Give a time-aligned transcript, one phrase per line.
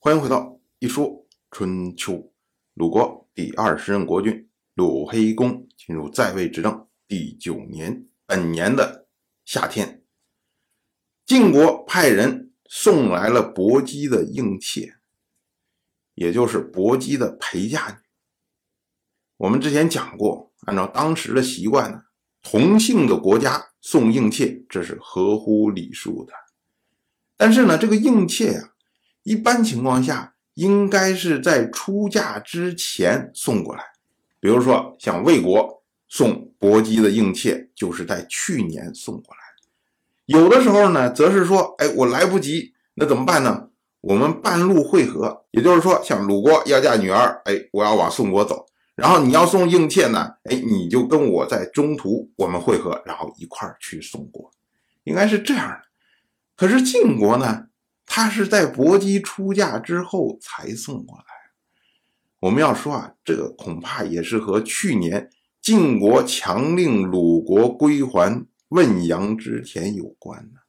[0.00, 2.32] 欢迎回到一说春秋。
[2.74, 9.08] 鲁国第二十任国君鲁黑公进入在位执政第九年，本年的
[9.44, 10.04] 夏天，
[11.26, 14.94] 晋国派人送来了伯姬的应妾，
[16.14, 17.96] 也就是伯姬的陪嫁女。
[19.36, 22.02] 我们之前讲过，按照当时的习惯呢，
[22.40, 26.32] 同姓的国家送应妾，这是合乎礼数的。
[27.36, 28.74] 但是呢，这个应妾呀。
[29.22, 33.82] 一般情况下，应该是在出嫁之前送过来。
[34.40, 39.40] 比如说，像魏国送伯姬的应妾，就是在去年送过来。
[40.26, 43.68] 有的时候呢，则是说，哎，我来不及，那怎么办呢？
[44.00, 54.50] 我们半路会合，也就是说，像鲁国要嫁女儿，哎，我要往宋国走，然后你要送应妾呢，哎，你就跟我在中途我们会合，然后一块儿去宋国，
[55.04, 55.80] 应该是这样的。
[56.56, 57.67] 可是晋国呢？
[58.08, 61.24] 他是在伯姬出嫁之后才送过来。
[62.40, 70.60] 我们要说啊，这个恐怕也是和去年晋国强令鲁国归还汶阳之田有关的。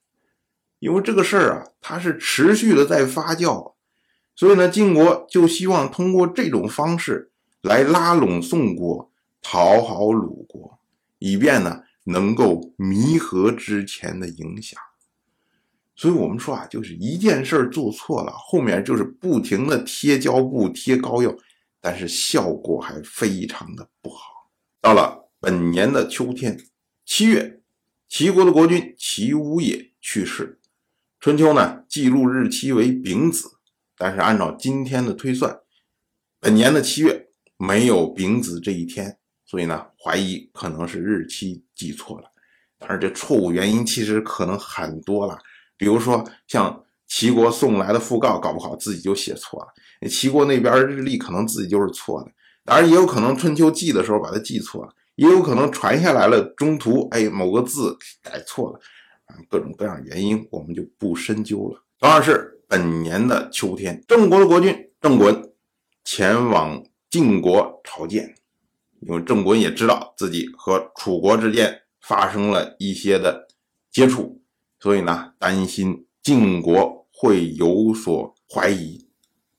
[0.79, 3.73] 因为这个事儿啊，它是持续的在发酵，
[4.35, 10.79] 所以呢，晋国就希望通过这种方式来拉拢宋国，讨好鲁国，
[11.19, 14.79] 以便呢能够弥合之前的影响。
[15.99, 21.35] 所以我们说啊，就是一件事儿做错了，后面就是不停的贴胶布、贴膏药，
[21.81, 24.49] 但是效果还非常的不好。
[24.79, 26.57] 到了本年的秋天，
[27.03, 27.59] 七月，
[28.07, 30.61] 齐国的国君齐武也去世。
[31.19, 33.51] 春秋呢记录日期为丙子，
[33.97, 35.59] 但是按照今天的推算，
[36.39, 42.31] 本年的七月没有丙子这一天，所以呢怀疑可能是日期记错了。
[42.77, 45.37] 但是这错误原因其实可能很多了。
[45.79, 50.07] 比如说，像齐国送来的讣告，搞不好自己就写错了。
[50.09, 52.29] 齐国那边日历可能自己就是错的，
[52.65, 58.79] 当然也有可能春秋记的时候把它记错了，也有可能传下来了中途哎某个字改错了，
[59.25, 61.81] 啊各种各样原因我们就不深究了。
[61.99, 65.51] 同样是本年的秋天，郑国的国君郑衮
[66.03, 68.35] 前往晋国朝见，
[68.99, 73.47] 因为郑衮也知道自己和楚国之间发生了一些的
[73.91, 74.38] 接触。
[74.79, 79.05] 所以呢，担心晋国会有所怀疑，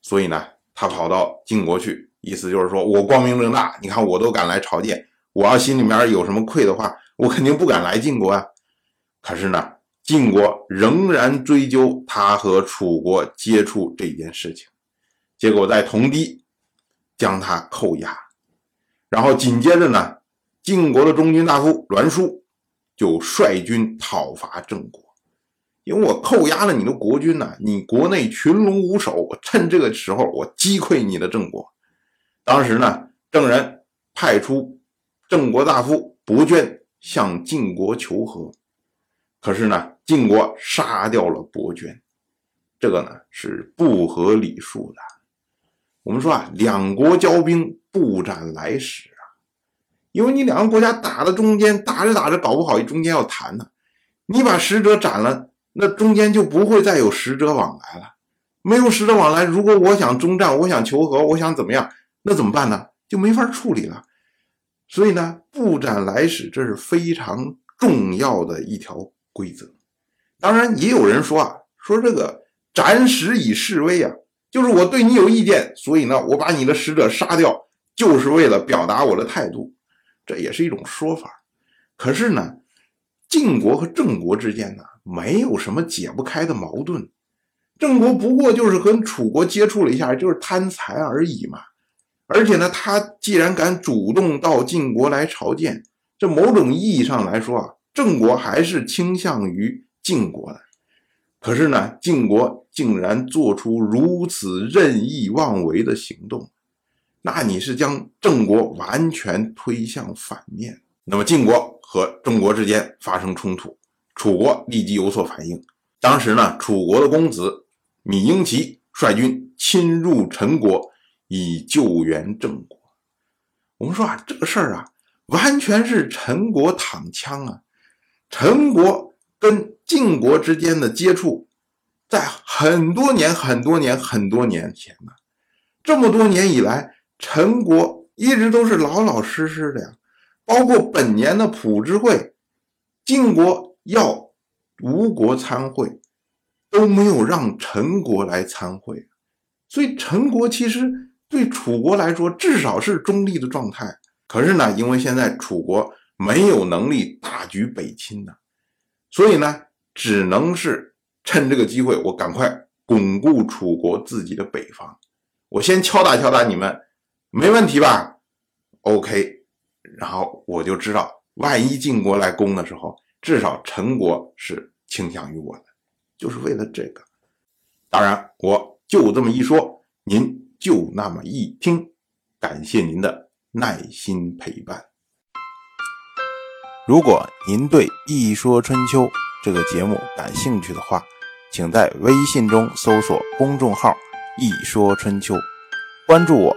[0.01, 8.47] 所以呢，他跑到晋国去，意思就是说我光明正大，你看我都敢来朝见，我要心里面有什么愧的话，我肯定不敢来晋国啊。
[9.21, 9.73] 可是呢，
[10.03, 14.67] 晋国仍然追究他和楚国接触这件事情，
[15.37, 16.43] 结果在同堤
[17.19, 18.17] 将他扣押，
[19.11, 20.17] 然后紧接着呢，
[20.63, 22.43] 晋国的中军大夫栾书
[22.97, 25.10] 就率军讨伐郑国。
[25.91, 31.67] 因为我扣押了你的国君呢，你国内群龙无首，我趁这个时候我击溃你的郑国。
[32.45, 33.83] 当时呢，郑人
[34.15, 34.79] 派出
[35.29, 38.53] 郑国大夫伯娟向晋国求和，
[39.41, 42.01] 可是呢，晋国杀掉了伯娟，
[42.79, 45.01] 这个呢是不合礼数的。
[46.05, 49.27] 我们说啊，两国交兵不斩来使啊，
[50.13, 53.71] 因为你两个国家打的中间打着打着，搞不好中间要谈呢，
[54.27, 55.49] 你把使者斩了。
[55.81, 58.17] 那中间就不会再有使者往来了，
[58.61, 61.91] 没有使者往来，如果我想中战，我想求和，我想怎么样，
[62.23, 62.89] 那怎么办呢？
[63.09, 64.03] 就没法处理了。
[64.87, 69.73] 所以呢，不斩来使，这是非常重要的一条规则。
[70.39, 72.43] 当然，也有人说啊，说这个
[72.75, 74.13] 斩使以示威啊，
[74.51, 79.73] 就是我对你有意见，所以呢，我把你的使者杀掉，就是为了表达我的态度，
[80.27, 81.43] 这也是一种说法。
[81.97, 82.57] 可是呢，
[83.31, 84.83] 晋国和郑国之间呢？
[85.03, 87.09] 没有什么解不开的矛盾，
[87.79, 91.61] 郑国不过就是跟楚国接触了一下，就是贪财而已嘛。
[92.27, 95.83] 而且呢，他既然敢主动到晋国来朝见，
[96.19, 100.61] 这某种意义上来说啊，郑国还是倾向于晋国的。
[101.41, 106.51] 可是呢，晋国竟然做出如此任意妄为的行动，
[107.23, 110.83] 那你是将郑国完全推向反面。
[111.05, 113.79] 那么晋国和郑国之间发生冲突。
[114.15, 115.63] 楚国立即有所反应。
[115.99, 117.67] 当时呢，楚国的公子
[118.05, 120.91] 芈英奇率军侵入陈国，
[121.29, 122.79] 以救援郑国。
[123.79, 124.85] 我们说啊，这个事儿啊，
[125.27, 127.61] 完全是陈国躺枪啊。
[128.29, 131.49] 陈国跟晋国之间的接触，
[132.09, 135.13] 在很多年、很多年、很多年前呢，
[135.83, 139.93] 这么多年以来，陈国一直都是老老实实的呀。
[140.51, 142.35] 包括本年的普之会，
[143.05, 143.71] 晋国。
[143.85, 144.31] 要
[144.83, 146.03] 吴国参会，
[146.71, 149.09] 都没有让陈国来参会，
[149.71, 150.83] 所以陈国其实
[151.31, 153.87] 对楚国来说至少是中立的状态。
[154.29, 158.35] 可是呢，因为现在楚国没有能力大举北侵呢，
[159.11, 159.63] 所以呢，
[159.95, 160.95] 只能是
[161.25, 164.99] 趁这个机会，我赶快巩固楚国自己的北方。
[165.49, 166.79] 我先敲打敲打你们，
[167.31, 168.19] 没问题吧
[168.83, 169.40] ？OK，
[169.99, 175.65] 然后我就知道，万一晋国来攻的时候，至少陈国是倾向于我的，
[176.19, 177.03] 就是为了这个。
[177.89, 181.91] 当然，我就这么一说，您就那么一听，
[182.39, 184.85] 感谢您的耐心陪伴。
[186.87, 189.03] 如果您对《一说春秋》
[189.45, 191.03] 这个节目感兴趣的话，
[191.53, 193.95] 请在微信中搜索公众号。
[194.39, 195.35] 一说春秋，
[196.07, 196.57] 关注我，